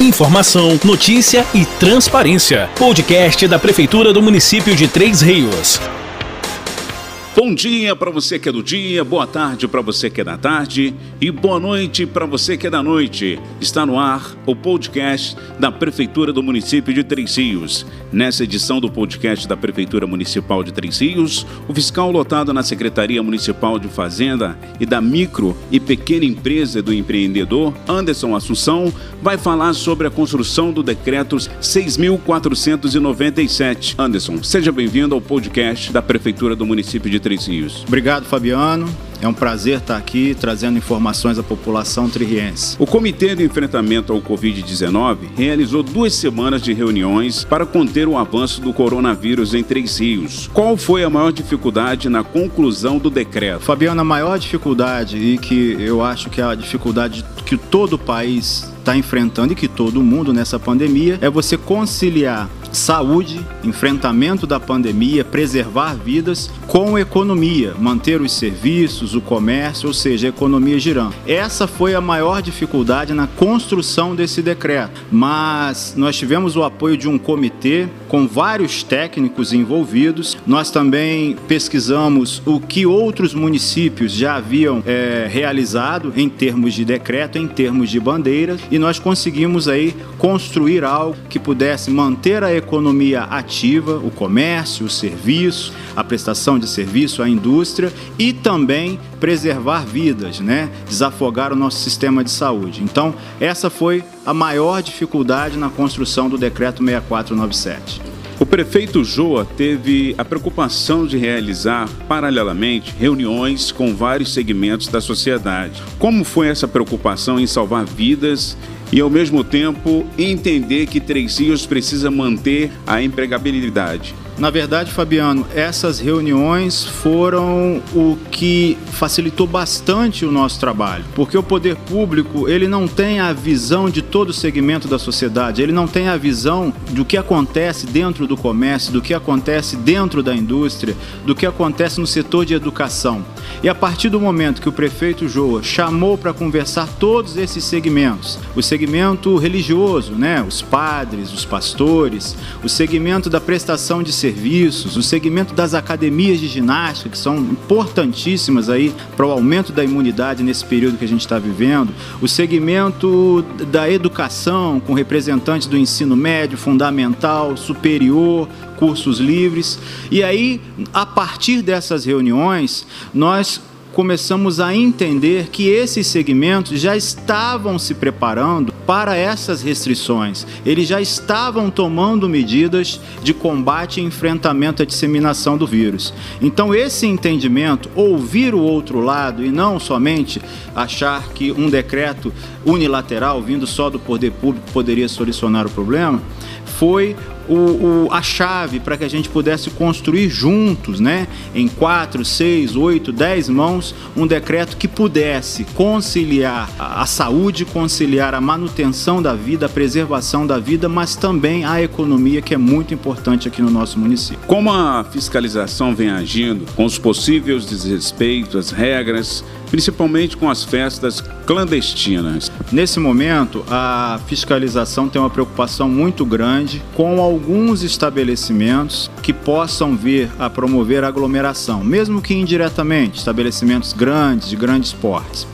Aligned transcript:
Informação, 0.00 0.80
notícia 0.82 1.44
e 1.52 1.66
transparência. 1.66 2.70
Podcast 2.78 3.46
da 3.46 3.58
Prefeitura 3.58 4.14
do 4.14 4.22
município 4.22 4.74
de 4.74 4.88
Três 4.88 5.20
Rios. 5.20 5.78
Bom 7.32 7.54
dia 7.54 7.94
para 7.94 8.10
você 8.10 8.40
que 8.40 8.48
é 8.48 8.52
do 8.52 8.60
dia, 8.60 9.04
boa 9.04 9.24
tarde 9.24 9.68
para 9.68 9.80
você 9.80 10.10
que 10.10 10.20
é 10.20 10.24
da 10.24 10.36
tarde 10.36 10.92
e 11.20 11.30
boa 11.30 11.60
noite 11.60 12.04
para 12.04 12.26
você 12.26 12.56
que 12.56 12.66
é 12.66 12.70
da 12.70 12.82
noite. 12.82 13.38
Está 13.60 13.86
no 13.86 13.96
ar 13.96 14.36
o 14.44 14.56
podcast 14.56 15.36
da 15.56 15.70
Prefeitura 15.70 16.32
do 16.32 16.42
município 16.42 16.92
de 16.92 17.04
Três 17.04 17.36
Rios. 17.36 17.86
Nessa 18.12 18.42
edição 18.42 18.80
do 18.80 18.90
podcast 18.90 19.46
da 19.46 19.56
Prefeitura 19.56 20.08
Municipal 20.08 20.64
de 20.64 20.72
Três 20.72 20.98
Rios, 20.98 21.46
o 21.68 21.74
fiscal 21.74 22.10
lotado 22.10 22.52
na 22.52 22.64
Secretaria 22.64 23.22
Municipal 23.22 23.78
de 23.78 23.86
Fazenda 23.86 24.58
e 24.80 24.86
da 24.86 25.00
Micro 25.00 25.56
e 25.70 25.78
Pequena 25.78 26.24
Empresa 26.24 26.82
do 26.82 26.92
Empreendedor, 26.92 27.72
Anderson 27.88 28.34
Assunção, 28.34 28.92
vai 29.22 29.38
falar 29.38 29.72
sobre 29.74 30.08
a 30.08 30.10
construção 30.10 30.72
do 30.72 30.82
decreto 30.82 31.36
6.497. 31.36 33.94
Anderson, 33.96 34.42
seja 34.42 34.72
bem-vindo 34.72 35.14
ao 35.14 35.20
podcast 35.20 35.92
da 35.92 36.02
Prefeitura 36.02 36.56
do 36.56 36.66
município 36.66 37.08
de 37.08 37.19
Três 37.20 37.40
Três 37.40 37.46
Rios. 37.46 37.84
Obrigado, 37.86 38.24
Fabiano. 38.24 38.88
É 39.22 39.28
um 39.28 39.34
prazer 39.34 39.78
estar 39.78 39.96
aqui 39.96 40.34
trazendo 40.38 40.78
informações 40.78 41.38
à 41.38 41.42
população 41.42 42.08
tririense. 42.08 42.74
O 42.78 42.86
Comitê 42.86 43.34
de 43.34 43.44
Enfrentamento 43.44 44.12
ao 44.12 44.20
Covid-19 44.20 45.18
realizou 45.36 45.82
duas 45.82 46.14
semanas 46.14 46.62
de 46.62 46.72
reuniões 46.72 47.44
para 47.44 47.66
conter 47.66 48.08
o 48.08 48.16
avanço 48.16 48.60
do 48.60 48.72
coronavírus 48.72 49.54
em 49.54 49.62
Três 49.62 49.98
Rios. 49.98 50.50
Qual 50.52 50.76
foi 50.76 51.04
a 51.04 51.10
maior 51.10 51.32
dificuldade 51.32 52.08
na 52.08 52.24
conclusão 52.24 52.98
do 52.98 53.10
decreto? 53.10 53.60
Fabiano, 53.60 54.00
a 54.00 54.04
maior 54.04 54.38
dificuldade, 54.38 55.18
e 55.18 55.38
que 55.38 55.76
eu 55.78 56.02
acho 56.02 56.30
que 56.30 56.40
é 56.40 56.44
a 56.44 56.54
dificuldade 56.54 57.24
que 57.44 57.56
todo 57.56 57.94
o 57.94 57.98
país 57.98 58.70
está 58.78 58.96
enfrentando 58.96 59.52
e 59.52 59.56
que 59.56 59.68
todo 59.68 60.02
mundo 60.02 60.32
nessa 60.32 60.58
pandemia, 60.58 61.18
é 61.20 61.28
você 61.28 61.56
conciliar 61.56 62.48
saúde, 62.72 63.40
enfrentamento 63.64 64.46
da 64.46 64.60
pandemia, 64.60 65.24
preservar 65.24 65.94
vidas 65.94 66.50
com 66.66 66.98
economia, 66.98 67.74
manter 67.78 68.20
os 68.20 68.32
serviços, 68.32 69.14
o 69.14 69.20
comércio, 69.20 69.88
ou 69.88 69.94
seja, 69.94 70.28
a 70.28 70.30
economia 70.30 70.78
girando. 70.78 71.14
Essa 71.26 71.66
foi 71.66 71.94
a 71.94 72.00
maior 72.00 72.40
dificuldade 72.42 73.12
na 73.12 73.26
construção 73.26 74.14
desse 74.14 74.42
decreto, 74.42 75.02
mas 75.10 75.94
nós 75.96 76.16
tivemos 76.16 76.56
o 76.56 76.62
apoio 76.62 76.96
de 76.96 77.08
um 77.08 77.18
comitê 77.18 77.88
com 78.08 78.26
vários 78.26 78.82
técnicos 78.82 79.52
envolvidos. 79.52 80.36
Nós 80.46 80.70
também 80.70 81.36
pesquisamos 81.48 82.42
o 82.44 82.60
que 82.60 82.86
outros 82.86 83.34
municípios 83.34 84.12
já 84.12 84.36
haviam 84.36 84.82
é, 84.86 85.26
realizado 85.30 86.12
em 86.16 86.28
termos 86.28 86.74
de 86.74 86.84
decreto, 86.84 87.38
em 87.38 87.46
termos 87.46 87.90
de 87.90 87.98
bandeiras, 87.98 88.60
e 88.70 88.78
nós 88.78 88.98
conseguimos 88.98 89.68
aí 89.68 89.94
construir 90.18 90.84
algo 90.84 91.16
que 91.28 91.38
pudesse 91.38 91.90
manter 91.90 92.44
a 92.44 92.59
economia 92.60 93.24
ativa, 93.24 93.96
o 93.96 94.10
comércio, 94.10 94.86
o 94.86 94.90
serviço, 94.90 95.72
a 95.96 96.04
prestação 96.04 96.58
de 96.58 96.68
serviço, 96.68 97.22
a 97.22 97.28
indústria 97.28 97.92
e 98.18 98.32
também 98.32 98.98
preservar 99.18 99.84
vidas, 99.84 100.40
né? 100.40 100.70
Desafogar 100.88 101.52
o 101.52 101.56
nosso 101.56 101.78
sistema 101.78 102.22
de 102.22 102.30
saúde. 102.30 102.82
Então, 102.82 103.12
essa 103.40 103.68
foi 103.68 104.04
a 104.24 104.32
maior 104.32 104.82
dificuldade 104.82 105.58
na 105.58 105.68
construção 105.68 106.28
do 106.28 106.38
decreto 106.38 106.84
6497. 106.84 108.10
O 108.40 108.46
prefeito 108.46 109.04
Joa 109.04 109.44
teve 109.44 110.14
a 110.16 110.24
preocupação 110.24 111.06
de 111.06 111.18
realizar, 111.18 111.86
paralelamente, 112.08 112.94
reuniões 112.98 113.70
com 113.70 113.94
vários 113.94 114.32
segmentos 114.32 114.88
da 114.88 114.98
sociedade. 114.98 115.82
Como 115.98 116.24
foi 116.24 116.48
essa 116.48 116.66
preocupação 116.66 117.38
em 117.38 117.46
salvar 117.46 117.84
vidas 117.84 118.56
e, 118.92 119.00
ao 119.00 119.10
mesmo 119.10 119.44
tempo, 119.44 120.06
entender 120.18 120.86
que 120.86 121.00
Três 121.00 121.38
Rios 121.38 121.66
precisa 121.66 122.10
manter 122.10 122.70
a 122.86 123.02
empregabilidade. 123.02 124.14
Na 124.40 124.48
verdade, 124.48 124.90
Fabiano, 124.90 125.46
essas 125.54 126.00
reuniões 126.00 126.82
foram 126.82 127.82
o 127.94 128.16
que 128.30 128.78
facilitou 128.90 129.46
bastante 129.46 130.24
o 130.24 130.32
nosso 130.32 130.58
trabalho, 130.58 131.04
porque 131.14 131.36
o 131.36 131.42
poder 131.42 131.76
público 131.76 132.48
ele 132.48 132.66
não 132.66 132.88
tem 132.88 133.20
a 133.20 133.34
visão 133.34 133.90
de 133.90 134.00
todo 134.00 134.30
o 134.30 134.32
segmento 134.32 134.88
da 134.88 134.98
sociedade, 134.98 135.60
ele 135.60 135.72
não 135.72 135.86
tem 135.86 136.08
a 136.08 136.16
visão 136.16 136.72
do 136.92 137.04
que 137.04 137.18
acontece 137.18 137.86
dentro 137.86 138.26
do 138.26 138.34
comércio, 138.34 138.90
do 138.90 139.02
que 139.02 139.12
acontece 139.12 139.76
dentro 139.76 140.22
da 140.22 140.34
indústria, 140.34 140.96
do 141.26 141.34
que 141.34 141.44
acontece 141.44 142.00
no 142.00 142.06
setor 142.06 142.46
de 142.46 142.54
educação. 142.54 143.22
E 143.62 143.68
a 143.68 143.74
partir 143.74 144.08
do 144.08 144.18
momento 144.18 144.62
que 144.62 144.70
o 144.70 144.72
prefeito 144.72 145.28
Joa 145.28 145.62
chamou 145.62 146.16
para 146.16 146.32
conversar 146.32 146.88
todos 146.98 147.36
esses 147.36 147.62
segmentos, 147.62 148.38
o 148.56 148.62
segmento 148.62 149.36
religioso, 149.36 150.12
né, 150.12 150.42
os 150.42 150.62
padres, 150.62 151.30
os 151.30 151.44
pastores, 151.44 152.34
o 152.64 152.70
segmento 152.70 153.28
da 153.28 153.38
prestação 153.38 154.02
de 154.02 154.10
serviços, 154.14 154.29
o 154.96 155.02
segmento 155.02 155.54
das 155.54 155.74
academias 155.74 156.38
de 156.38 156.48
ginástica, 156.48 157.10
que 157.10 157.18
são 157.18 157.36
importantíssimas 157.38 158.68
aí 158.68 158.94
para 159.16 159.26
o 159.26 159.30
aumento 159.30 159.72
da 159.72 159.84
imunidade 159.84 160.42
nesse 160.42 160.64
período 160.64 160.98
que 160.98 161.04
a 161.04 161.08
gente 161.08 161.20
está 161.20 161.38
vivendo, 161.38 161.92
o 162.20 162.28
segmento 162.28 163.44
da 163.70 163.90
educação, 163.90 164.80
com 164.80 164.94
representantes 164.94 165.66
do 165.66 165.76
ensino 165.76 166.16
médio, 166.16 166.56
fundamental, 166.58 167.56
superior, 167.56 168.48
cursos 168.76 169.18
livres. 169.18 169.78
E 170.10 170.22
aí, 170.22 170.60
a 170.92 171.04
partir 171.04 171.62
dessas 171.62 172.04
reuniões, 172.04 172.86
nós 173.12 173.60
começamos 173.92 174.60
a 174.60 174.74
entender 174.74 175.48
que 175.48 175.68
esses 175.68 176.06
segmentos 176.06 176.80
já 176.80 176.96
estavam 176.96 177.78
se 177.78 177.94
preparando 177.94 178.72
para 178.86 179.16
essas 179.16 179.62
restrições. 179.62 180.46
Eles 180.64 180.88
já 180.88 181.00
estavam 181.00 181.70
tomando 181.70 182.28
medidas 182.28 183.00
de 183.22 183.34
combate 183.34 184.00
e 184.00 184.04
enfrentamento 184.04 184.82
à 184.82 184.86
disseminação 184.86 185.56
do 185.56 185.66
vírus. 185.66 186.14
Então, 186.40 186.74
esse 186.74 187.06
entendimento, 187.06 187.90
ouvir 187.94 188.54
o 188.54 188.60
outro 188.60 189.00
lado 189.00 189.44
e 189.44 189.50
não 189.50 189.78
somente 189.78 190.40
achar 190.74 191.28
que 191.28 191.52
um 191.52 191.68
decreto 191.68 192.32
unilateral 192.64 193.42
vindo 193.42 193.66
só 193.66 193.90
do 193.90 193.98
poder 193.98 194.32
público 194.32 194.70
poderia 194.72 195.08
solucionar 195.08 195.66
o 195.66 195.70
problema, 195.70 196.22
foi 196.64 197.16
o, 197.50 198.06
o, 198.06 198.08
a 198.12 198.22
chave 198.22 198.78
para 198.78 198.96
que 198.96 199.04
a 199.04 199.10
gente 199.10 199.28
pudesse 199.28 199.70
construir 199.70 200.28
juntos, 200.28 201.00
né, 201.00 201.26
em 201.54 201.66
quatro, 201.66 202.24
seis, 202.24 202.76
oito, 202.76 203.12
dez 203.12 203.48
mãos, 203.48 203.94
um 204.16 204.26
decreto 204.26 204.76
que 204.76 204.86
pudesse 204.86 205.64
conciliar 205.74 206.70
a, 206.78 207.02
a 207.02 207.06
saúde, 207.06 207.64
conciliar 207.64 208.34
a 208.34 208.40
manutenção 208.40 209.20
da 209.20 209.34
vida, 209.34 209.66
a 209.66 209.68
preservação 209.68 210.46
da 210.46 210.58
vida, 210.58 210.88
mas 210.88 211.16
também 211.16 211.64
a 211.64 211.82
economia, 211.82 212.40
que 212.40 212.54
é 212.54 212.58
muito 212.58 212.94
importante 212.94 213.48
aqui 213.48 213.60
no 213.60 213.70
nosso 213.70 213.98
município. 213.98 214.40
Como 214.46 214.72
a 214.72 215.04
fiscalização 215.04 215.94
vem 215.94 216.10
agindo 216.10 216.64
com 216.76 216.84
os 216.84 216.98
possíveis 216.98 217.66
desrespeitos 217.66 218.54
às 218.54 218.70
regras, 218.70 219.44
principalmente 219.70 220.36
com 220.36 220.50
as 220.50 220.64
festas 220.64 221.22
clandestinas. 221.46 222.50
Nesse 222.70 223.00
momento, 223.00 223.64
a 223.70 224.20
fiscalização 224.26 225.08
tem 225.08 225.20
uma 225.20 225.30
preocupação 225.30 225.88
muito 225.88 226.24
grande 226.24 226.82
com 226.94 227.18
alguns 227.40 227.82
estabelecimentos 227.82 229.10
que 229.22 229.32
possam 229.32 229.96
vir 229.96 230.30
a 230.38 230.50
promover 230.50 231.04
aglomeração, 231.04 231.82
mesmo 231.82 232.20
que 232.20 232.34
indiretamente, 232.34 233.18
estabelecimentos 233.18 233.94
grandes, 233.94 234.50
de 234.50 234.56
grandes 234.56 234.92
portes. 234.92 235.46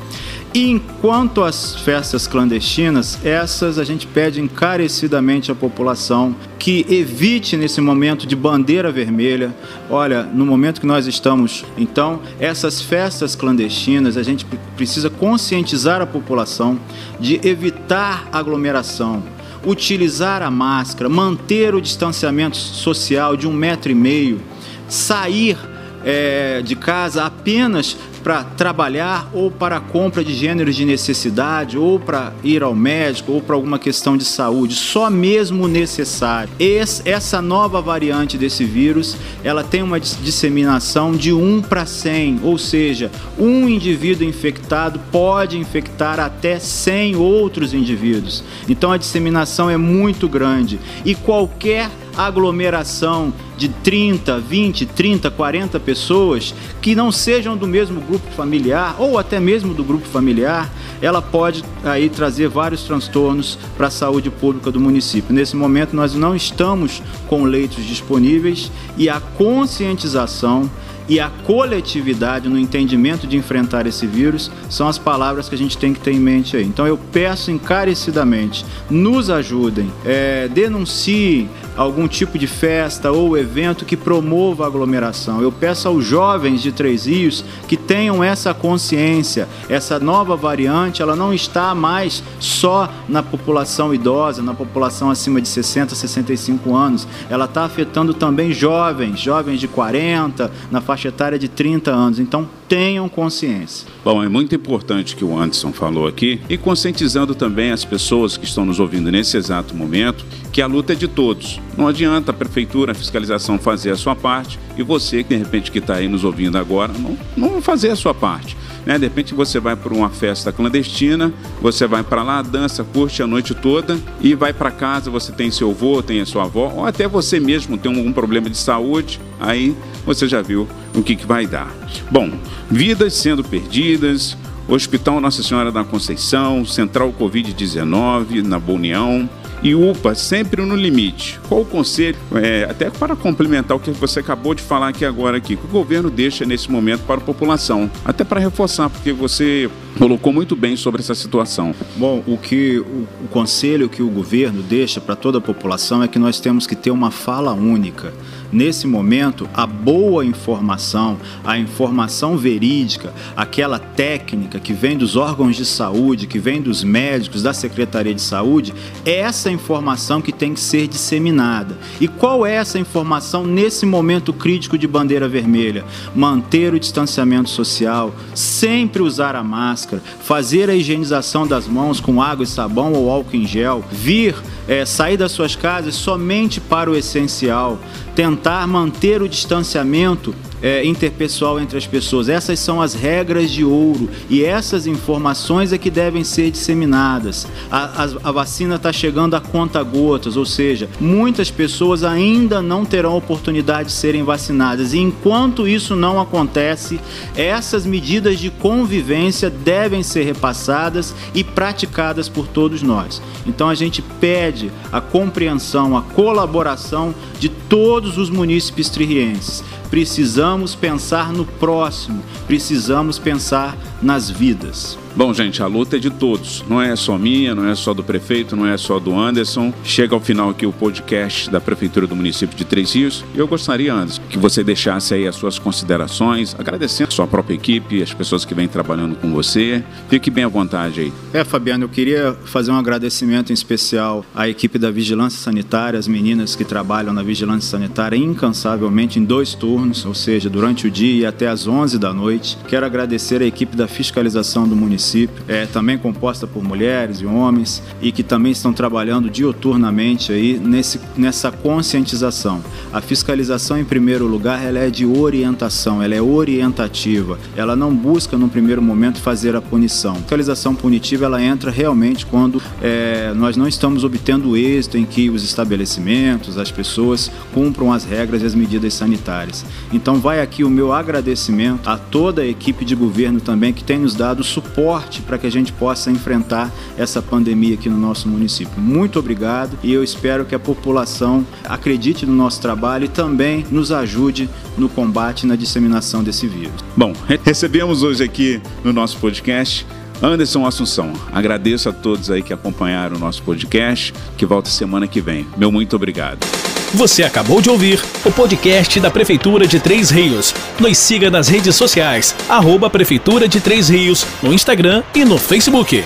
E 0.52 0.68
enquanto 0.68 1.44
as 1.44 1.76
festas 1.76 2.26
clandestinas, 2.26 3.24
essas 3.24 3.78
a 3.78 3.84
gente 3.84 4.06
pede 4.06 4.40
encarecidamente 4.40 5.52
à 5.52 5.54
população 5.54 6.34
que 6.58 6.84
evite 6.88 7.56
nesse 7.56 7.80
momento 7.80 8.26
de 8.26 8.34
bandeira 8.34 8.90
vermelha. 8.90 9.54
Olha, 9.88 10.22
no 10.24 10.44
momento 10.44 10.80
que 10.80 10.86
nós 10.86 11.06
estamos, 11.06 11.64
então, 11.76 12.20
essas 12.40 12.80
festas 12.80 13.36
clandestinas, 13.36 14.16
a 14.16 14.22
gente 14.22 14.44
precisa 14.76 15.08
conscientizar 15.08 16.00
a 16.00 16.06
população 16.06 16.80
de 17.20 17.38
evitar 17.46 18.26
aglomeração, 18.32 19.22
utilizar 19.66 20.42
a 20.42 20.50
máscara, 20.50 21.10
manter 21.10 21.74
o 21.74 21.80
distanciamento 21.80 22.56
social 22.56 23.36
de 23.36 23.46
um 23.46 23.52
metro 23.52 23.90
e 23.90 23.94
meio, 23.94 24.40
sair 24.88 25.58
é, 26.06 26.62
de 26.62 26.76
casa 26.76 27.24
apenas 27.24 27.98
para 28.22 28.44
trabalhar 28.44 29.28
ou 29.32 29.50
para 29.50 29.80
compra 29.80 30.24
de 30.24 30.34
gêneros 30.34 30.74
de 30.74 30.84
necessidade 30.84 31.76
ou 31.76 31.98
para 31.98 32.32
ir 32.42 32.62
ao 32.62 32.74
médico 32.74 33.32
ou 33.32 33.40
para 33.40 33.54
alguma 33.54 33.78
questão 33.78 34.16
de 34.16 34.24
saúde, 34.24 34.74
só 34.74 35.10
mesmo 35.10 35.68
necessário. 35.68 36.52
Esse, 36.58 37.08
essa 37.08 37.42
nova 37.42 37.80
variante 37.80 38.38
desse 38.38 38.64
vírus, 38.64 39.16
ela 39.44 39.62
tem 39.62 39.82
uma 39.82 40.00
disseminação 40.00 41.12
de 41.12 41.32
1 41.32 41.62
para 41.62 41.86
100, 41.86 42.40
ou 42.42 42.56
seja, 42.56 43.10
um 43.38 43.68
indivíduo 43.68 44.26
infectado 44.26 45.00
pode 45.10 45.58
infectar 45.58 46.18
até 46.20 46.58
100 46.58 47.16
outros 47.16 47.74
indivíduos. 47.74 48.42
Então 48.68 48.92
a 48.92 48.96
disseminação 48.96 49.68
é 49.70 49.76
muito 49.76 50.28
grande 50.28 50.78
e 51.04 51.14
qualquer 51.14 51.90
aglomeração 52.16 53.32
de 53.56 53.68
30, 53.68 54.38
20, 54.38 54.86
30, 54.86 55.30
40 55.30 55.80
pessoas 55.80 56.54
que 56.80 56.94
não 56.94 57.10
sejam 57.10 57.56
do 57.56 57.66
mesmo 57.66 58.00
grupo 58.00 58.30
familiar 58.32 58.96
ou 58.98 59.18
até 59.18 59.40
mesmo 59.40 59.74
do 59.74 59.82
grupo 59.82 60.06
familiar, 60.06 60.70
ela 61.00 61.20
pode 61.20 61.64
aí 61.84 62.08
trazer 62.08 62.48
vários 62.48 62.82
transtornos 62.82 63.58
para 63.76 63.88
a 63.88 63.90
saúde 63.90 64.30
pública 64.30 64.70
do 64.70 64.80
município. 64.80 65.34
Nesse 65.34 65.56
momento 65.56 65.94
nós 65.94 66.14
não 66.14 66.34
estamos 66.34 67.02
com 67.28 67.44
leitos 67.44 67.84
disponíveis 67.84 68.70
e 68.96 69.08
a 69.08 69.20
conscientização 69.20 70.70
e 71.08 71.20
a 71.20 71.30
coletividade 71.44 72.48
no 72.48 72.58
entendimento 72.58 73.26
de 73.26 73.36
enfrentar 73.36 73.86
esse 73.86 74.06
vírus 74.06 74.50
são 74.68 74.88
as 74.88 74.98
palavras 74.98 75.48
que 75.48 75.54
a 75.54 75.58
gente 75.58 75.78
tem 75.78 75.92
que 75.92 76.00
ter 76.00 76.12
em 76.12 76.20
mente 76.20 76.56
aí. 76.56 76.64
Então 76.64 76.86
eu 76.86 76.98
peço 76.98 77.50
encarecidamente, 77.50 78.64
nos 78.90 79.30
ajudem, 79.30 79.92
é, 80.04 80.48
denunciem 80.48 81.48
algum 81.76 82.08
tipo 82.08 82.38
de 82.38 82.46
festa 82.46 83.12
ou 83.12 83.36
evento 83.36 83.84
que 83.84 83.96
promova 83.96 84.66
aglomeração. 84.66 85.42
Eu 85.42 85.52
peço 85.52 85.86
aos 85.86 86.04
jovens 86.04 86.62
de 86.62 86.72
Três 86.72 87.06
Rios 87.06 87.44
que 87.68 87.76
tenham 87.76 88.24
essa 88.24 88.54
consciência. 88.54 89.46
Essa 89.68 89.98
nova 89.98 90.36
variante, 90.36 91.02
ela 91.02 91.14
não 91.14 91.34
está 91.34 91.74
mais 91.74 92.22
só 92.40 92.88
na 93.08 93.22
população 93.22 93.94
idosa, 93.94 94.42
na 94.42 94.54
população 94.54 95.10
acima 95.10 95.40
de 95.40 95.48
60, 95.48 95.94
65 95.94 96.74
anos. 96.74 97.06
Ela 97.28 97.44
está 97.44 97.64
afetando 97.64 98.14
também 98.14 98.52
jovens, 98.52 99.20
jovens 99.20 99.60
de 99.60 99.68
40, 99.68 100.50
na 100.70 100.80
faixa 100.80 100.95
etária 101.04 101.38
de 101.38 101.48
30 101.48 101.90
anos. 101.90 102.18
Então, 102.18 102.48
tenham 102.68 103.08
consciência. 103.08 103.86
Bom, 104.04 104.22
é 104.22 104.28
muito 104.28 104.54
importante 104.54 105.14
que 105.14 105.24
o 105.24 105.36
Anderson 105.36 105.72
falou 105.72 106.06
aqui 106.06 106.40
e 106.48 106.56
conscientizando 106.56 107.34
também 107.34 107.70
as 107.70 107.84
pessoas 107.84 108.36
que 108.36 108.44
estão 108.44 108.64
nos 108.64 108.80
ouvindo 108.80 109.10
nesse 109.10 109.36
exato 109.36 109.74
momento 109.74 110.24
que 110.52 110.62
a 110.62 110.66
luta 110.66 110.92
é 110.92 110.96
de 110.96 111.06
todos. 111.06 111.60
Não 111.76 111.86
adianta 111.86 112.30
a 112.30 112.34
prefeitura, 112.34 112.92
a 112.92 112.94
fiscalização 112.94 113.58
fazer 113.58 113.90
a 113.90 113.96
sua 113.96 114.16
parte 114.16 114.58
e 114.76 114.82
você, 114.82 115.22
que 115.22 115.30
de 115.30 115.36
repente 115.36 115.70
que 115.70 115.78
está 115.78 115.96
aí 115.96 116.08
nos 116.08 116.24
ouvindo 116.24 116.56
agora, 116.56 116.92
não, 116.92 117.16
não 117.36 117.62
fazer 117.62 117.90
a 117.90 117.96
sua 117.96 118.14
parte. 118.14 118.56
Né? 118.86 118.96
De 118.96 119.04
repente 119.04 119.34
você 119.34 119.58
vai 119.58 119.74
para 119.74 119.92
uma 119.92 120.08
festa 120.08 120.52
clandestina, 120.52 121.32
você 121.60 121.86
vai 121.86 122.04
para 122.04 122.22
lá, 122.22 122.40
dança, 122.40 122.84
curte 122.84 123.22
a 123.22 123.26
noite 123.26 123.52
toda 123.52 123.98
e 124.20 124.34
vai 124.34 124.52
para 124.52 124.70
casa, 124.70 125.10
você 125.10 125.32
tem 125.32 125.50
seu 125.50 125.70
avô, 125.70 126.00
tem 126.02 126.20
a 126.20 126.26
sua 126.26 126.44
avó, 126.44 126.72
ou 126.74 126.86
até 126.86 127.08
você 127.08 127.40
mesmo 127.40 127.76
tem 127.76 127.94
algum 127.94 128.12
problema 128.12 128.48
de 128.48 128.56
saúde, 128.56 129.20
aí 129.40 129.76
você 130.06 130.28
já 130.28 130.40
viu 130.40 130.68
o 130.94 131.02
que, 131.02 131.16
que 131.16 131.26
vai 131.26 131.46
dar. 131.46 131.74
Bom, 132.10 132.30
vidas 132.70 133.14
sendo 133.14 133.42
perdidas, 133.42 134.38
Hospital 134.68 135.20
Nossa 135.20 135.42
Senhora 135.42 135.72
da 135.72 135.84
Conceição, 135.84 136.64
Central 136.64 137.12
Covid-19 137.18 138.42
na 138.42 138.58
Boa 138.58 138.78
União, 138.78 139.28
e 139.62 139.74
UPA 139.74 140.14
sempre 140.14 140.62
no 140.62 140.76
limite. 140.76 141.40
Qual 141.48 141.62
o 141.62 141.64
conselho, 141.64 142.16
é, 142.34 142.66
até 142.68 142.90
para 142.90 143.16
complementar 143.16 143.76
o 143.76 143.80
que 143.80 143.90
você 143.90 144.20
acabou 144.20 144.54
de 144.54 144.62
falar 144.62 144.88
aqui 144.88 145.04
agora 145.04 145.36
aqui, 145.36 145.56
que 145.56 145.64
o 145.64 145.68
governo 145.68 146.10
deixa 146.10 146.44
nesse 146.44 146.70
momento 146.70 147.02
para 147.02 147.16
a 147.16 147.20
população, 147.20 147.90
até 148.04 148.24
para 148.24 148.40
reforçar, 148.40 148.90
porque 148.90 149.12
você 149.12 149.70
colocou 149.98 150.32
muito 150.32 150.54
bem 150.54 150.76
sobre 150.76 151.00
essa 151.00 151.14
situação. 151.14 151.74
Bom, 151.96 152.22
o 152.26 152.36
que 152.36 152.78
o, 152.78 153.06
o 153.24 153.28
conselho 153.30 153.88
que 153.88 154.02
o 154.02 154.08
governo 154.08 154.62
deixa 154.62 155.00
para 155.00 155.16
toda 155.16 155.38
a 155.38 155.40
população 155.40 156.02
é 156.02 156.08
que 156.08 156.18
nós 156.18 156.38
temos 156.38 156.66
que 156.66 156.76
ter 156.76 156.90
uma 156.90 157.10
fala 157.10 157.52
única. 157.52 158.12
Nesse 158.52 158.86
momento, 158.86 159.48
a 159.52 159.66
boa 159.66 160.24
informação, 160.24 161.18
a 161.44 161.58
informação 161.58 162.36
verídica, 162.36 163.12
aquela 163.36 163.78
técnica 163.78 164.60
que 164.60 164.72
vem 164.72 164.96
dos 164.96 165.16
órgãos 165.16 165.56
de 165.56 165.64
saúde, 165.64 166.26
que 166.26 166.38
vem 166.38 166.62
dos 166.62 166.84
médicos, 166.84 167.42
da 167.42 167.52
Secretaria 167.52 168.14
de 168.14 168.22
Saúde, 168.22 168.72
é 169.04 169.16
essa 169.16 169.50
informação 169.50 170.22
que 170.22 170.32
tem 170.32 170.54
que 170.54 170.60
ser 170.60 170.86
disseminada. 170.86 171.76
E 172.00 172.06
qual 172.06 172.46
é 172.46 172.54
essa 172.54 172.78
informação 172.78 173.44
nesse 173.44 173.84
momento 173.84 174.32
crítico 174.32 174.78
de 174.78 174.86
bandeira 174.86 175.28
vermelha? 175.28 175.84
Manter 176.14 176.74
o 176.74 176.80
distanciamento 176.80 177.50
social, 177.50 178.14
sempre 178.34 179.02
usar 179.02 179.34
a 179.34 179.42
máscara, 179.42 180.02
fazer 180.20 180.70
a 180.70 180.74
higienização 180.74 181.46
das 181.46 181.66
mãos 181.66 182.00
com 182.00 182.22
água 182.22 182.44
e 182.44 182.46
sabão 182.46 182.92
ou 182.92 183.10
álcool 183.10 183.36
em 183.36 183.46
gel, 183.46 183.84
vir 183.90 184.34
é, 184.68 184.84
sair 184.84 185.16
das 185.16 185.32
suas 185.32 185.54
casas 185.54 185.94
somente 185.94 186.60
para 186.60 186.90
o 186.90 186.96
essencial, 186.96 187.78
tentar 188.16 188.66
manter 188.66 189.20
o 189.20 189.28
distanciamento 189.28 190.34
é, 190.66 190.84
interpessoal 190.84 191.60
entre 191.60 191.78
as 191.78 191.86
pessoas. 191.86 192.28
Essas 192.28 192.58
são 192.58 192.82
as 192.82 192.92
regras 192.92 193.52
de 193.52 193.64
ouro 193.64 194.10
e 194.28 194.42
essas 194.42 194.84
informações 194.88 195.72
é 195.72 195.78
que 195.78 195.88
devem 195.88 196.24
ser 196.24 196.50
disseminadas. 196.50 197.46
A, 197.70 198.02
a, 198.02 198.28
a 198.30 198.32
vacina 198.32 198.74
está 198.74 198.92
chegando 198.92 199.36
a 199.36 199.40
conta 199.40 199.80
gotas, 199.84 200.36
ou 200.36 200.44
seja, 200.44 200.88
muitas 200.98 201.52
pessoas 201.52 202.02
ainda 202.02 202.60
não 202.60 202.84
terão 202.84 203.16
oportunidade 203.16 203.90
de 203.90 203.94
serem 203.94 204.24
vacinadas. 204.24 204.92
E 204.92 204.98
enquanto 204.98 205.68
isso 205.68 205.94
não 205.94 206.20
acontece, 206.20 206.98
essas 207.36 207.86
medidas 207.86 208.40
de 208.40 208.50
convivência 208.50 209.48
devem 209.48 210.02
ser 210.02 210.24
repassadas 210.24 211.14
e 211.32 211.44
praticadas 211.44 212.28
por 212.28 212.48
todos 212.48 212.82
nós. 212.82 213.22
Então 213.46 213.68
a 213.68 213.74
gente 213.76 214.02
pede 214.02 214.72
a 214.90 215.00
compreensão, 215.00 215.96
a 215.96 216.02
colaboração 216.02 217.14
de 217.38 217.48
todos 217.48 218.18
os 218.18 218.30
munícipes 218.30 218.88
tririenses. 218.88 219.62
Precisamos 219.90 220.74
pensar 220.74 221.32
no 221.32 221.44
próximo, 221.44 222.22
precisamos 222.46 223.18
pensar 223.18 223.76
nas 224.02 224.30
vidas. 224.30 224.98
Bom, 225.16 225.32
gente, 225.32 225.62
a 225.62 225.66
luta 225.66 225.96
é 225.96 225.98
de 225.98 226.10
todos. 226.10 226.62
Não 226.68 226.78
é 226.80 226.94
só 226.94 227.16
minha, 227.16 227.54
não 227.54 227.66
é 227.66 227.74
só 227.74 227.94
do 227.94 228.04
prefeito, 228.04 228.54
não 228.54 228.66
é 228.66 228.76
só 228.76 228.98
do 228.98 229.18
Anderson. 229.18 229.72
Chega 229.82 230.14
ao 230.14 230.20
final 230.20 230.50
aqui 230.50 230.66
o 230.66 230.72
podcast 230.72 231.48
da 231.48 231.58
Prefeitura 231.58 232.06
do 232.06 232.14
município 232.14 232.54
de 232.54 232.66
Três 232.66 232.92
Rios. 232.92 233.24
Eu 233.34 233.48
gostaria, 233.48 233.94
Anderson, 233.94 234.20
que 234.28 234.38
você 234.38 234.62
deixasse 234.62 235.14
aí 235.14 235.26
as 235.26 235.34
suas 235.34 235.58
considerações, 235.58 236.54
agradecendo 236.58 237.08
a 237.08 237.12
sua 237.12 237.26
própria 237.26 237.54
equipe, 237.54 238.02
as 238.02 238.12
pessoas 238.12 238.44
que 238.44 238.54
vêm 238.54 238.68
trabalhando 238.68 239.16
com 239.16 239.32
você. 239.32 239.82
Fique 240.10 240.30
bem 240.30 240.44
à 240.44 240.48
vontade 240.48 241.00
aí. 241.00 241.12
É, 241.32 241.44
Fabiano, 241.44 241.84
eu 241.84 241.88
queria 241.88 242.36
fazer 242.44 242.70
um 242.70 242.76
agradecimento 242.76 243.48
em 243.48 243.54
especial 243.54 244.22
à 244.34 244.46
equipe 244.50 244.78
da 244.78 244.90
Vigilância 244.90 245.40
Sanitária, 245.40 245.98
as 245.98 246.06
meninas 246.06 246.54
que 246.54 246.64
trabalham 246.64 247.14
na 247.14 247.22
Vigilância 247.22 247.70
Sanitária 247.70 248.18
incansavelmente 248.18 249.18
em 249.18 249.24
dois 249.24 249.54
turnos, 249.54 250.04
ou 250.04 250.14
seja, 250.14 250.50
durante 250.50 250.86
o 250.86 250.90
dia 250.90 251.22
e 251.22 251.24
até 251.24 251.48
às 251.48 251.66
11 251.66 251.98
da 251.98 252.12
noite. 252.12 252.58
Quero 252.68 252.84
agradecer 252.84 253.40
a 253.40 253.46
equipe 253.46 253.74
da 253.74 253.88
fiscalização 253.88 254.68
do 254.68 254.76
município 254.76 255.05
município, 255.06 255.44
é 255.46 255.66
também 255.66 255.96
composta 255.96 256.46
por 256.46 256.64
mulheres 256.64 257.20
e 257.20 257.26
homens 257.26 257.82
e 258.02 258.10
que 258.10 258.22
também 258.22 258.50
estão 258.50 258.72
trabalhando 258.72 259.30
dioturnamente 259.30 260.32
aí 260.32 260.58
nesse, 260.58 261.00
nessa 261.16 261.52
conscientização. 261.52 262.62
A 262.92 263.00
fiscalização, 263.00 263.78
em 263.78 263.84
primeiro 263.84 264.26
lugar, 264.26 264.64
ela 264.64 264.78
é 264.80 264.90
de 264.90 265.06
orientação, 265.06 266.02
ela 266.02 266.14
é 266.14 266.20
orientativa. 266.20 267.38
Ela 267.56 267.76
não 267.76 267.94
busca, 267.94 268.36
no 268.36 268.48
primeiro 268.48 268.82
momento, 268.82 269.20
fazer 269.20 269.54
a 269.54 269.62
punição. 269.62 270.12
A 270.12 270.16
fiscalização 270.16 270.74
punitiva, 270.74 271.26
ela 271.26 271.42
entra 271.42 271.70
realmente 271.70 272.26
quando 272.26 272.60
é, 272.82 273.32
nós 273.34 273.56
não 273.56 273.66
estamos 273.66 274.04
obtendo 274.04 274.56
êxito 274.56 274.98
em 274.98 275.04
que 275.04 275.30
os 275.30 275.42
estabelecimentos, 275.42 276.58
as 276.58 276.70
pessoas 276.70 277.30
cumpram 277.52 277.92
as 277.92 278.04
regras 278.04 278.42
e 278.42 278.46
as 278.46 278.54
medidas 278.54 278.94
sanitárias. 278.94 279.64
Então 279.92 280.16
vai 280.16 280.40
aqui 280.40 280.64
o 280.64 280.70
meu 280.70 280.92
agradecimento 280.92 281.88
a 281.88 281.96
toda 281.96 282.42
a 282.42 282.46
equipe 282.46 282.84
de 282.84 282.94
governo 282.94 283.40
também 283.40 283.72
que 283.72 283.84
tem 283.84 283.98
nos 283.98 284.14
dado 284.14 284.44
suporte 284.44 285.22
para 285.22 285.38
que 285.38 285.46
a 285.46 285.50
gente 285.50 285.72
possa 285.72 286.10
enfrentar 286.10 286.70
essa 286.96 287.22
pandemia 287.22 287.74
aqui 287.74 287.88
no 287.88 287.98
nosso 287.98 288.28
município. 288.28 288.80
Muito 288.80 289.18
obrigado 289.18 289.78
e 289.82 289.92
eu 289.92 290.02
espero 290.02 290.44
que 290.44 290.54
a 290.54 290.58
população 290.58 291.46
acredite 291.64 292.26
no 292.26 292.32
nosso 292.32 292.60
trabalho 292.60 293.04
e 293.04 293.08
também 293.08 293.64
nos 293.70 293.92
ajude 293.92 294.48
no 294.76 294.88
combate 294.88 295.42
e 295.42 295.46
na 295.46 295.56
disseminação 295.56 296.22
desse 296.22 296.46
vírus. 296.46 296.84
Bom, 296.96 297.12
recebemos 297.44 298.02
hoje 298.02 298.22
aqui 298.22 298.60
no 298.84 298.92
nosso 298.92 299.16
podcast 299.18 299.86
Anderson 300.22 300.66
Assunção, 300.66 301.12
agradeço 301.32 301.88
a 301.88 301.92
todos 301.92 302.30
aí 302.30 302.42
que 302.42 302.52
acompanharam 302.52 303.16
o 303.16 303.18
nosso 303.18 303.42
podcast, 303.42 304.14
que 304.36 304.46
volta 304.46 304.70
semana 304.70 305.06
que 305.06 305.20
vem. 305.20 305.46
Meu 305.56 305.70
muito 305.70 305.94
obrigado. 305.96 306.46
Você 306.94 307.22
acabou 307.22 307.60
de 307.60 307.68
ouvir 307.68 308.02
o 308.24 308.32
podcast 308.32 308.98
da 309.00 309.10
Prefeitura 309.10 309.66
de 309.66 309.78
Três 309.78 310.10
Rios. 310.10 310.54
Nos 310.80 310.96
siga 310.96 311.30
nas 311.30 311.48
redes 311.48 311.74
sociais, 311.76 312.34
arroba 312.48 312.88
Prefeitura 312.88 313.46
de 313.48 313.60
Três 313.60 313.88
Rios, 313.88 314.26
no 314.42 314.52
Instagram 314.52 315.02
e 315.14 315.24
no 315.24 315.36
Facebook. 315.36 316.02